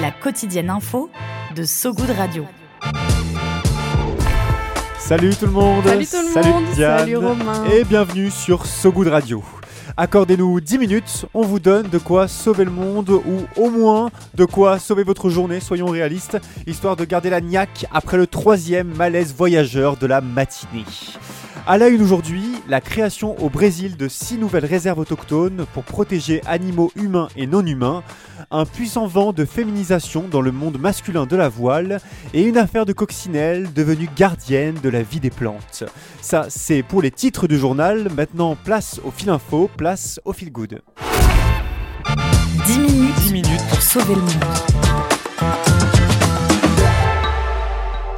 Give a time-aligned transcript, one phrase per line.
[0.00, 1.10] La quotidienne info
[1.56, 2.44] de So Good Radio.
[4.98, 8.92] Salut tout le monde Salut tout le monde Diane Salut Romain Et bienvenue sur So
[8.92, 9.42] Good Radio.
[9.96, 14.44] Accordez-nous 10 minutes, on vous donne de quoi sauver le monde ou au moins de
[14.44, 19.34] quoi sauver votre journée, soyons réalistes, histoire de garder la niaque après le troisième malaise
[19.34, 20.84] voyageur de la matinée.
[21.70, 26.40] À la une aujourd'hui, la création au Brésil de six nouvelles réserves autochtones pour protéger
[26.46, 28.02] animaux humains et non humains,
[28.50, 32.00] un puissant vent de féminisation dans le monde masculin de la voile
[32.32, 35.84] et une affaire de coccinelle devenue gardienne de la vie des plantes.
[36.22, 38.08] Ça, c'est pour les titres du journal.
[38.16, 40.80] Maintenant, place au fil info, place au fil good.
[42.64, 44.44] 10 minutes, 10 minutes pour sauver le monde.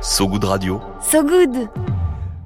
[0.02, 0.80] So Good Radio.
[1.00, 1.68] So Good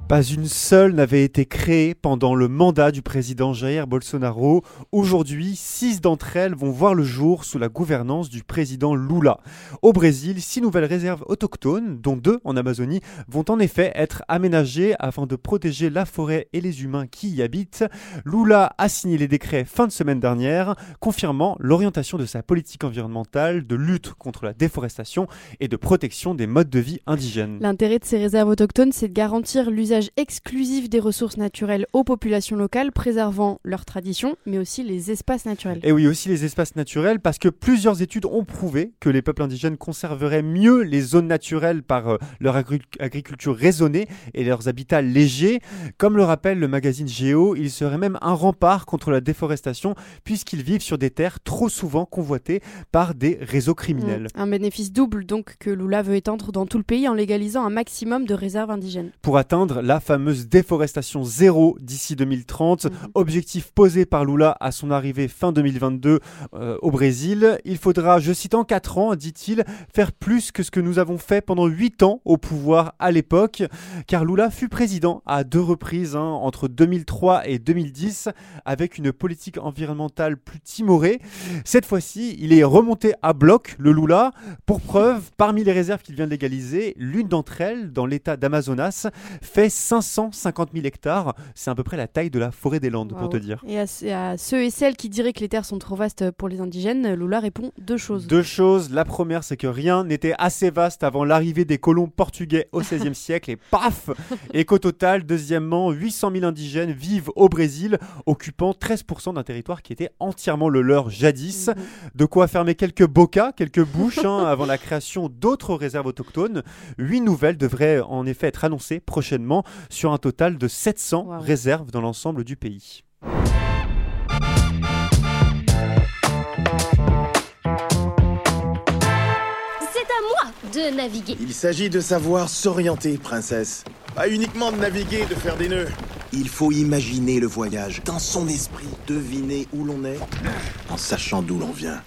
[0.07, 4.61] Pas une seule n'avait été créée pendant le mandat du président Jair Bolsonaro.
[4.91, 9.39] Aujourd'hui, six d'entre elles vont voir le jour sous la gouvernance du président Lula.
[9.81, 14.93] Au Brésil, six nouvelles réserves autochtones, dont deux en Amazonie, vont en effet être aménagées
[14.99, 17.83] afin de protéger la forêt et les humains qui y habitent.
[18.25, 23.65] Lula a signé les décrets fin de semaine dernière, confirmant l'orientation de sa politique environnementale
[23.65, 25.25] de lutte contre la déforestation
[25.59, 27.57] et de protection des modes de vie indigènes.
[27.59, 32.55] L'intérêt de ces réserves autochtones, c'est de garantir l'usage exclusif des ressources naturelles aux populations
[32.55, 35.79] locales, préservant leurs traditions, mais aussi les espaces naturels.
[35.83, 39.43] Et oui, aussi les espaces naturels, parce que plusieurs études ont prouvé que les peuples
[39.43, 45.01] indigènes conserveraient mieux les zones naturelles par euh, leur agri- agriculture raisonnée et leurs habitats
[45.01, 45.59] légers.
[45.97, 50.63] Comme le rappelle le magazine Géo, ils seraient même un rempart contre la déforestation, puisqu'ils
[50.63, 52.61] vivent sur des terres trop souvent convoitées
[52.91, 54.27] par des réseaux criminels.
[54.35, 54.39] Mm.
[54.41, 57.69] Un bénéfice double donc que Lula veut étendre dans tout le pays en légalisant un
[57.69, 59.11] maximum de réserves indigènes.
[59.21, 62.91] pour atteindre la fameuse déforestation zéro d'ici 2030, Mhm.
[63.13, 66.19] objectif posé par Lula à son arrivée fin 2022
[66.55, 67.59] euh, au Brésil.
[67.65, 69.63] Il faudra, je cite, en 4 ans, dit-il,
[69.93, 73.61] faire plus que ce que nous avons fait pendant 8 ans au pouvoir à l'époque,
[74.07, 78.29] car Lula fut président à deux reprises, hein, entre 2003 et 2010,
[78.65, 81.21] avec une politique environnementale plus timorée.
[81.63, 84.31] Cette fois-ci, il est remonté à bloc, le Lula,
[84.65, 89.07] pour preuve, parmi les réserves qu'il vient de légaliser, l'une d'entre elles, dans l'état d'Amazonas,
[89.43, 91.35] fait 550 000 hectares.
[91.53, 93.63] C'est à peu près la taille de la forêt des Landes, pour te dire.
[93.67, 96.61] Et à ceux et celles qui diraient que les terres sont trop vastes pour les
[96.61, 98.27] indigènes, Lula répond deux choses.
[98.27, 98.89] Deux choses.
[98.91, 103.15] La première, c'est que rien n'était assez vaste avant l'arrivée des colons portugais au XVIe
[103.15, 104.09] siècle et paf
[104.53, 109.93] Et qu'au total, deuxièmement, 800 000 indigènes vivent au Brésil, occupant 13% d'un territoire qui
[109.93, 111.67] était entièrement le leur jadis.
[111.67, 111.75] Mhm.
[112.15, 116.63] De quoi fermer quelques bocas, quelques bouches hein, avant la création d'autres réserves autochtones.
[116.97, 121.39] Huit nouvelles devraient en effet être annoncées prochainement sur un total de 700 Wow.
[121.39, 123.03] réserves dans l'ensemble du pays.
[129.91, 131.37] C'est à moi de naviguer.
[131.39, 133.83] Il s'agit de savoir s'orienter, princesse.
[134.15, 135.87] Pas uniquement de naviguer, de faire des nœuds.
[136.33, 140.19] Il faut imaginer le voyage dans son esprit, deviner où l'on est,
[140.89, 142.01] en sachant d'où l'on vient.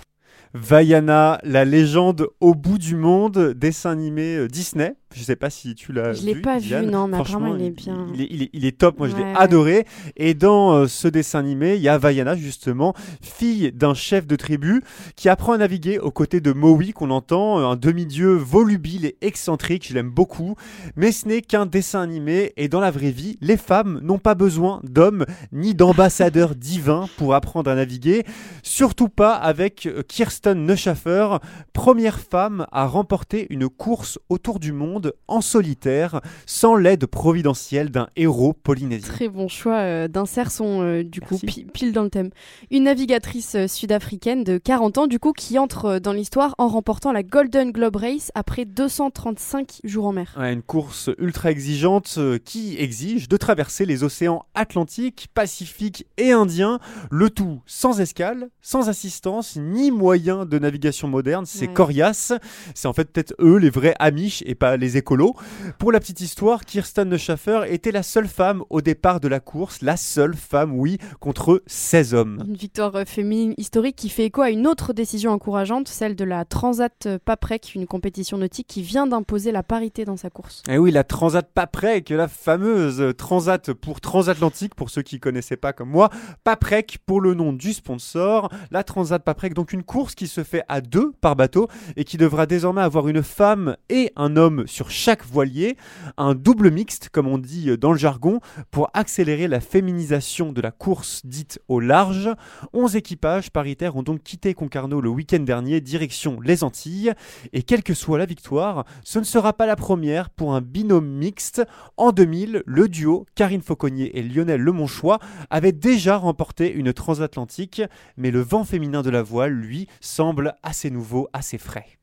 [0.55, 4.95] Vaiana, la légende au bout du monde, dessin animé euh, Disney.
[5.15, 7.65] Je sais pas si tu l'as Je l'ai vu, pas vu, non, mais apparemment, il
[7.65, 8.07] est bien.
[8.15, 9.87] Il est, il est- il est top, moi je l'ai Ouais, adoré.
[10.17, 12.93] Et dans euh, ce dessin animé, il y a Vaiana justement,
[13.23, 14.83] fille d'un chef de tribu,
[15.17, 19.17] qui apprend à naviguer aux côtés de Maui, qu'on entend, euh, un demi-dieu volubile et
[19.23, 20.57] excentrique, je l'aime beaucoup.
[20.95, 24.35] Mais ce n'est qu'un dessin animé, et dans la vraie vie, les femmes n'ont pas
[24.35, 28.25] besoin d'hommes ni d'ambassadeurs divins pour apprendre à naviguer.
[28.63, 31.39] Surtout pas avec euh, Kirsten Neuschafer,
[31.73, 34.98] première femme à remporter une course autour du monde
[35.29, 39.13] en solitaire, sans l'aide providentielle d'un héros polynésien.
[39.13, 41.47] Très bon choix euh, d'insert son euh, du coup Merci.
[41.47, 42.31] pi- pile dans le thème.
[42.71, 46.69] Une navigatrice euh, sud-africaine de 40 ans du coup qui entre euh, dans l'histoire en
[46.69, 50.35] remportant la Golden Globe Race après 235 jours en mer.
[50.39, 56.33] Ouais, une course ultra exigeante euh, qui exige de traverser les océans Atlantique, Pacifique et
[56.33, 56.79] Indien,
[57.11, 61.45] le tout sans escale, sans assistance ni moyen de navigation moderne.
[61.47, 61.75] C'est Ouais.
[61.75, 62.33] coriace.
[62.75, 65.35] C'est en fait peut-être eux les vrais Amish et pas les les écolos.
[65.79, 69.83] Pour la petite histoire, Kirsten Schaffer était la seule femme au départ de la course,
[69.83, 72.43] la seule femme, oui, contre 16 hommes.
[72.49, 76.25] Une victoire euh, féminine historique qui fait écho à une autre décision encourageante, celle de
[76.25, 80.63] la Transat Paprec, une compétition nautique qui vient d'imposer la parité dans sa course.
[80.71, 85.75] Et oui, la Transat Paprec, la fameuse Transat pour transatlantique, pour ceux qui connaissaient pas
[85.75, 86.09] comme moi,
[86.45, 90.63] Paprec pour le nom du sponsor, la Transat Paprec, donc une course qui se fait
[90.69, 94.78] à deux par bateau et qui devra désormais avoir une femme et un homme sur
[94.89, 95.77] chaque voilier,
[96.17, 98.41] un double mixte comme on dit dans le jargon,
[98.71, 102.31] pour accélérer la féminisation de la course dite au large.
[102.73, 107.13] 11 équipages paritaires ont donc quitté Concarneau le week-end dernier, direction les Antilles,
[107.53, 111.09] et quelle que soit la victoire, ce ne sera pas la première pour un binôme
[111.09, 111.63] mixte.
[111.97, 115.19] En 2000, le duo Karine Fauconnier et Lionel Lemonchois
[115.51, 117.83] avait déjà remporté une transatlantique,
[118.17, 121.99] mais le vent féminin de la voile, lui, semble assez nouveau, assez frais.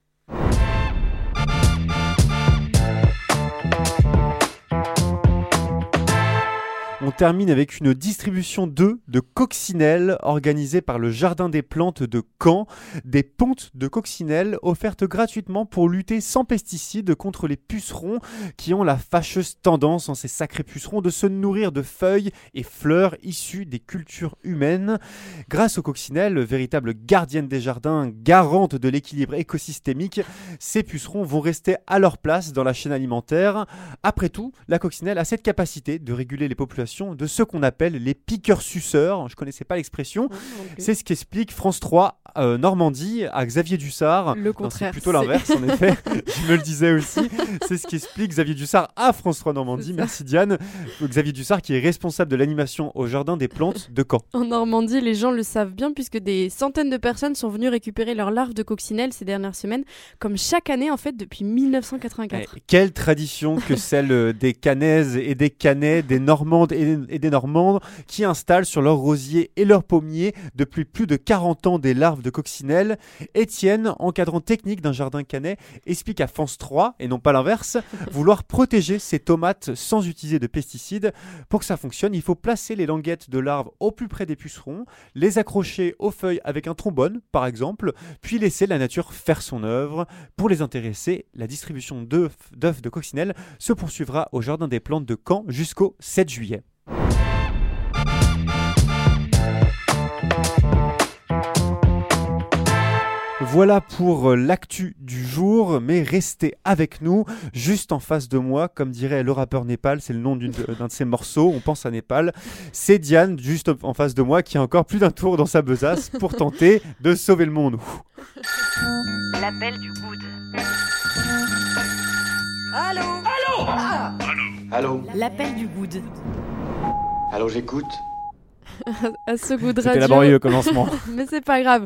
[7.18, 12.68] Termine avec une distribution d'œufs de coccinelle organisée par le Jardin des Plantes de Caen.
[13.06, 18.20] Des pontes de coccinelle offertes gratuitement pour lutter sans pesticides contre les pucerons
[18.58, 22.64] qui ont la fâcheuse tendance, en ces sacrés pucerons, de se nourrir de feuilles et
[22.64, 25.00] fleurs issues des cultures humaines.
[25.48, 30.20] Grâce aux coccinelles, véritables gardiennes des jardins, garantes de l'équilibre écosystémique,
[30.60, 33.68] ces pucerons vont rester à leur place dans la chaîne alimentaire.
[34.04, 37.94] Après tout, la coccinelle a cette capacité de réguler les populations de ce qu'on appelle
[37.94, 39.28] les piqueurs-suceurs.
[39.30, 40.30] Je connaissais pas l'expression.
[40.78, 44.36] C'est ce qu'explique France 3 euh, Normandie à Xavier Dussard.
[44.36, 44.90] Le contraire.
[44.90, 45.96] C'est plutôt l'inverse, en effet.
[46.06, 47.30] Je me le disais aussi.
[47.68, 49.94] C'est ce qu'explique Xavier Dussard à France 3 Normandie.
[49.94, 50.58] Merci Diane.
[51.04, 54.22] Xavier Dussard qui est responsable de l'animation au Jardin des Plantes de Caen.
[54.34, 58.16] En Normandie, les gens le savent bien puisque des centaines de personnes sont venues récupérer
[58.16, 59.84] leurs larves de coccinelle ces dernières semaines,
[60.20, 62.54] comme chaque année en fait depuis 1984.
[62.56, 66.95] Eh, quelle tradition que celle euh, des Canaises et des Canais, des Normandes et des
[67.30, 71.94] Normandes qui installent sur leurs rosiers et leurs pommiers depuis plus de 40 ans des
[71.94, 72.98] larves de coccinelle.
[73.34, 77.78] Étienne, encadrant technique d'un jardin canet, explique à France 3, et non pas l'inverse,
[78.12, 81.14] vouloir protéger ses tomates sans utiliser de pesticides.
[81.50, 84.36] Pour que ça fonctionne, il faut placer les languettes de larves au plus près des
[84.36, 89.42] pucerons, les accrocher aux feuilles avec un trombone, par exemple, puis laisser la nature faire
[89.42, 90.08] son œuvre.
[90.36, 95.18] Pour les intéresser, la distribution d'œufs de coccinelle se poursuivra au Jardin des Plantes de
[95.28, 96.64] Caen jusqu'au 7 juillet.
[103.56, 107.24] Voilà pour euh, l'actu du jour, mais restez avec nous,
[107.54, 110.36] juste en face de moi, comme dirait le rappeur Népal, c'est le nom
[110.80, 112.34] d'un de ses morceaux, on pense à Népal.
[112.74, 115.62] C'est Diane, juste en face de moi, qui a encore plus d'un tour dans sa
[115.62, 117.78] besace pour tenter de sauver le monde.
[119.40, 120.20] L'appel du good.
[122.74, 123.02] Allô?
[123.02, 123.66] Allô?
[123.70, 124.18] Ah
[124.72, 125.04] Allô?
[125.14, 126.02] L'appel du good.
[127.32, 127.86] Allô, j'écoute.
[129.28, 129.94] à ce goût de radio.
[129.94, 130.88] C'était laborieux commencement.
[131.10, 131.86] Mais c'est pas grave.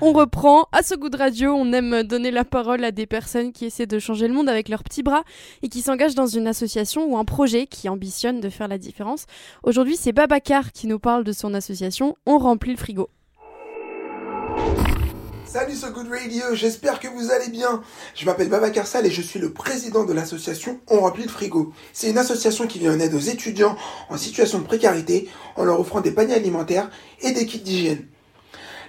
[0.00, 0.66] On reprend.
[0.72, 3.86] À ce goût de radio, on aime donner la parole à des personnes qui essaient
[3.86, 5.24] de changer le monde avec leurs petits bras
[5.62, 9.26] et qui s'engagent dans une association ou un projet qui ambitionne de faire la différence.
[9.62, 13.08] Aujourd'hui, c'est Babacar qui nous parle de son association On remplit le frigo.
[15.50, 17.82] Salut So Good Radio, j'espère que vous allez bien.
[18.14, 21.72] Je m'appelle Baba Karsal et je suis le président de l'association On remplit le frigo.
[21.94, 23.74] C'est une association qui vient en aide aux étudiants
[24.10, 26.90] en situation de précarité en leur offrant des paniers alimentaires
[27.22, 28.06] et des kits d'hygiène.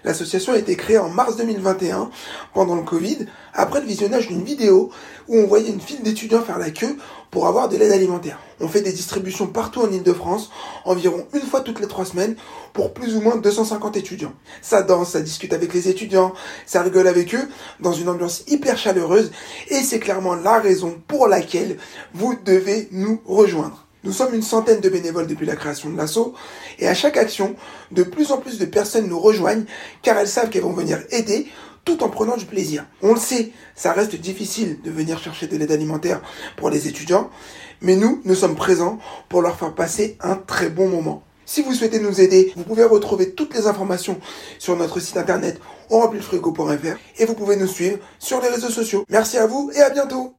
[0.04, 2.10] L'association a été créée en mars 2021
[2.54, 4.92] pendant le Covid après le visionnage d'une vidéo
[5.28, 6.98] où on voyait une file d'étudiants faire la queue
[7.32, 8.40] pour avoir de l'aide alimentaire.
[8.60, 10.50] On fait des distributions partout en Ile-de-France,
[10.86, 12.36] environ une fois toutes les trois semaines,
[12.74, 14.34] pour plus ou moins 250 étudiants.
[14.62, 16.34] Ça danse, ça discute avec les étudiants,
[16.66, 17.48] ça rigole avec eux,
[17.80, 19.32] dans une ambiance hyper chaleureuse,
[19.70, 21.78] et c'est clairement la raison pour laquelle
[22.14, 23.86] vous devez nous rejoindre.
[24.04, 26.34] Nous sommes une centaine de bénévoles depuis la création de l'assaut,
[26.80, 27.56] et à chaque action,
[27.92, 29.66] de plus en plus de personnes nous rejoignent,
[30.02, 31.48] car elles savent qu'elles vont venir aider
[31.84, 32.86] tout en prenant du plaisir.
[33.02, 36.22] On le sait, ça reste difficile de venir chercher de l'aide alimentaire
[36.56, 37.30] pour les étudiants,
[37.82, 41.24] mais nous, nous sommes présents pour leur faire passer un très bon moment.
[41.46, 44.20] Si vous souhaitez nous aider, vous pouvez retrouver toutes les informations
[44.60, 49.04] sur notre site internet frigo.fr et vous pouvez nous suivre sur les réseaux sociaux.
[49.10, 50.36] Merci à vous et à bientôt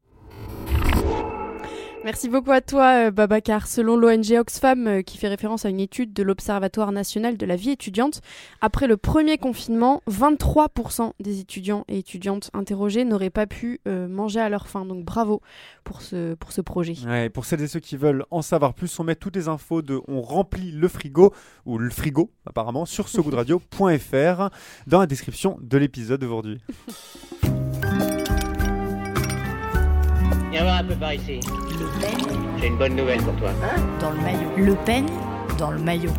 [2.03, 3.67] Merci beaucoup à toi, euh, Babacar.
[3.67, 7.57] Selon l'ONG Oxfam, euh, qui fait référence à une étude de l'Observatoire national de la
[7.57, 8.23] vie étudiante,
[8.63, 14.41] après le premier confinement, 23% des étudiants et étudiantes interrogés n'auraient pas pu euh, manger
[14.41, 14.87] à leur faim.
[14.87, 15.43] Donc bravo
[15.85, 16.95] pour ce, pour ce projet.
[17.07, 19.83] Ouais, pour celles et ceux qui veulent en savoir plus, on met toutes les infos
[19.83, 21.35] de On remplit le frigo,
[21.67, 24.49] ou le frigo apparemment, sur sogoodradio.fr
[24.87, 26.61] dans la description de l'épisode d'aujourd'hui.
[30.51, 31.39] Viens voir un peu par ici.
[31.79, 33.51] Le peigne J'ai une bonne nouvelle pour toi.
[34.01, 34.51] dans le maillot.
[34.57, 35.07] Le peigne
[35.59, 36.11] dans le maillot.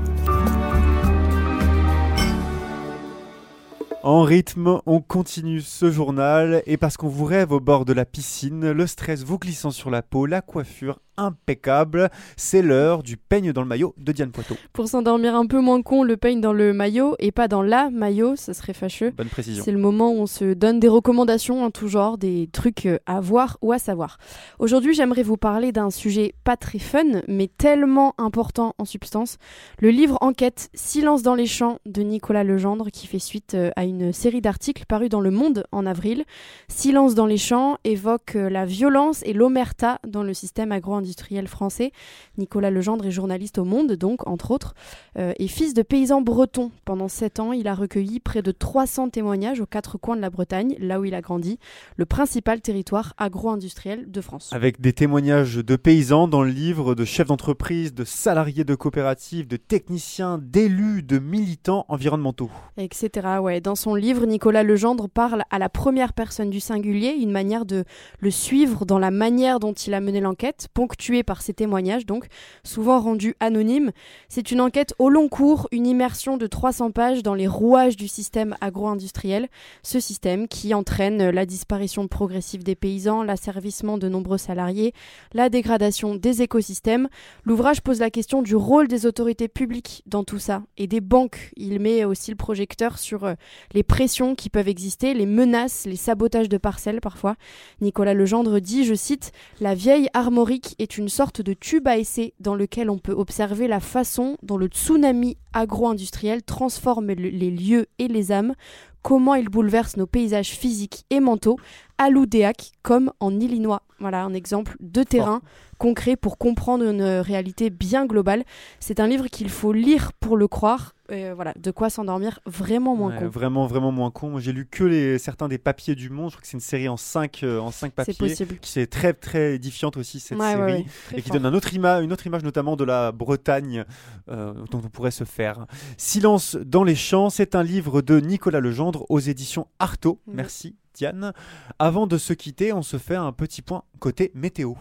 [4.03, 8.05] En rythme, on continue ce journal et parce qu'on vous rêve au bord de la
[8.05, 13.53] piscine, le stress vous glissant sur la peau, la coiffure impeccable, c'est l'heure du peigne
[13.53, 14.55] dans le maillot de Diane Poitot.
[14.73, 17.89] Pour s'endormir un peu moins con, le peigne dans le maillot et pas dans la
[17.89, 19.11] maillot, ça serait fâcheux.
[19.11, 19.63] Bonne précision.
[19.63, 22.97] C'est le moment où on se donne des recommandations en tout genre, des trucs euh,
[23.05, 24.17] à voir ou à savoir.
[24.59, 29.37] Aujourd'hui, j'aimerais vous parler d'un sujet pas très fun, mais tellement important en substance.
[29.79, 33.83] Le livre Enquête Silence dans les champs de Nicolas Legendre, qui fait suite euh, à
[33.83, 36.23] une série d'articles parus dans Le Monde en avril.
[36.67, 41.10] Silence dans les champs évoque euh, la violence et l'omerta dans le système agro-industriel
[41.47, 41.91] français.
[42.37, 44.73] Nicolas Legendre est journaliste au Monde, donc, entre autres,
[45.17, 46.71] euh, et fils de paysans bretons.
[46.85, 50.29] Pendant sept ans, il a recueilli près de 300 témoignages aux quatre coins de la
[50.29, 51.59] Bretagne, là où il a grandi,
[51.97, 54.49] le principal territoire agro-industriel de France.
[54.53, 59.47] Avec des témoignages de paysans dans le livre, de chefs d'entreprise, de salariés de coopératives,
[59.47, 62.49] de techniciens, d'élus, de militants environnementaux.
[62.77, 63.39] etc.
[63.41, 63.61] Ouais.
[63.61, 67.83] Dans son livre, Nicolas Legendre parle à la première personne du singulier, une manière de
[68.19, 72.27] le suivre dans la manière dont il a mené l'enquête, ponctuée par ses témoignages, donc
[72.65, 73.91] souvent rendus anonymes.
[74.27, 78.10] C'est une enquête au long cours, une immersion de 300 pages dans les rouages du
[78.10, 79.48] système agro-industriel,
[79.83, 84.93] ce système qui entraîne la disparition progressive des paysans, l'asservissement de nombreux salariés,
[85.33, 87.07] la dégradation des écosystèmes.
[87.45, 91.51] L'ouvrage pose la question du rôle des autorités publiques dans tout ça et des banques.
[91.55, 93.36] Il met aussi le projecteur sur euh,
[93.74, 97.38] les pressions qui peuvent exister, les menaces, les sabotages de parcelles parfois.
[97.79, 99.31] Nicolas Legendre dit, je cite,
[99.62, 103.67] La vieille armorique est une sorte de tube à essai dans lequel on peut observer
[103.67, 108.53] la façon dont le tsunami agro-industriel transforme le- les lieux et les âmes,
[109.01, 111.57] comment il bouleverse nos paysages physiques et mentaux,
[111.97, 113.81] à l'Oudéac comme en Illinois.
[114.00, 115.41] Voilà un exemple de terrain
[115.77, 118.43] concret pour comprendre une réalité bien globale.
[118.79, 120.93] C'est un livre qu'il faut lire pour le croire.
[121.11, 123.27] Euh, voilà, de quoi s'endormir vraiment moins Ouais, con.
[123.29, 124.39] Vraiment, vraiment moins con.
[124.39, 126.29] J'ai lu que les, certains des papiers du monde.
[126.29, 128.13] Je crois que c'est une série en 5 en cinq papiers.
[128.13, 128.57] possible.
[128.61, 130.61] Qui est très, très édifiante aussi, cette Ouais, série.
[130.71, 133.83] ouais, et qui donne un autre ima- une autre image, notamment de la Bretagne,
[134.29, 135.65] euh, dont on pourrait se faire.
[135.97, 140.19] Silence dans les champs, c'est un livre de Nicolas Legendre aux éditions Artaud.
[140.27, 140.35] Mhm.
[140.35, 141.33] Merci, Diane.
[141.79, 144.73] Avant de se quitter, on se fait un petit point côté météo.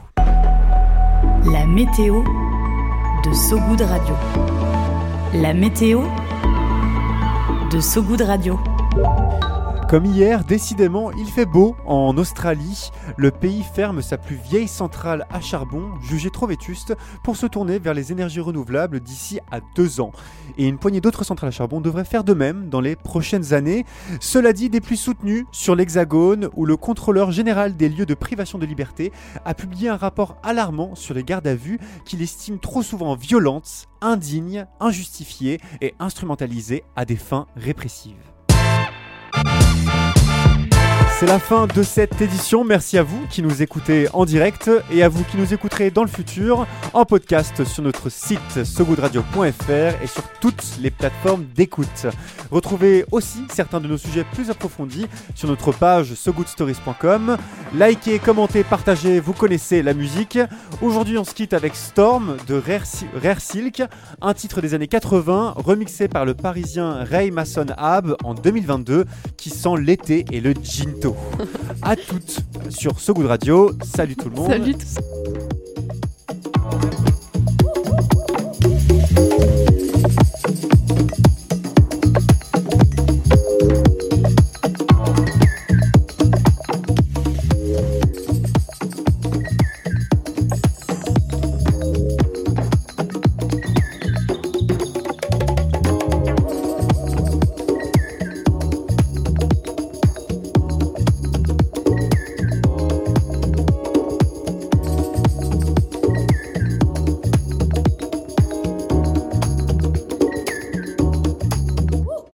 [1.52, 2.22] La météo
[3.24, 4.14] de Sogoud Radio.
[5.32, 6.02] La météo
[7.70, 8.58] de Sogoud Radio.
[9.90, 12.92] Comme hier, décidément, il fait beau en Australie.
[13.16, 16.94] Le pays ferme sa plus vieille centrale à charbon, jugée trop vétuste,
[17.24, 20.12] pour se tourner vers les énergies renouvelables d'ici à deux ans.
[20.58, 23.84] Et une poignée d'autres centrales à charbon devraient faire de même dans les prochaines années.
[24.20, 28.58] Cela dit, des pluies soutenues sur l'Hexagone, où le contrôleur général des lieux de privation
[28.58, 29.10] de liberté
[29.44, 33.88] a publié un rapport alarmant sur les gardes à vue qu'il estime trop souvent violentes,
[34.00, 38.29] indignes, injustifiées et instrumentalisées à des fins répressives.
[41.20, 42.64] C'est la fin de cette édition.
[42.64, 46.00] Merci à vous qui nous écoutez en direct et à vous qui nous écouterez dans
[46.00, 52.06] le futur en podcast sur notre site sogoodradio.fr et sur toutes les plateformes d'écoute.
[52.50, 57.36] Retrouvez aussi certains de nos sujets plus approfondis sur notre page sogoodstories.com.
[57.74, 60.38] Likez, commentez, partagez, vous connaissez la musique.
[60.80, 63.82] Aujourd'hui, on se quitte avec Storm de Rare, Si- Rare Silk,
[64.22, 69.04] un titre des années 80 remixé par le parisien Ray Mason Ab en 2022
[69.36, 71.09] qui sent l'été et le ginto.
[71.82, 73.72] À toutes sur So Good Radio.
[73.82, 74.50] Salut tout le monde.
[74.50, 74.74] Salut.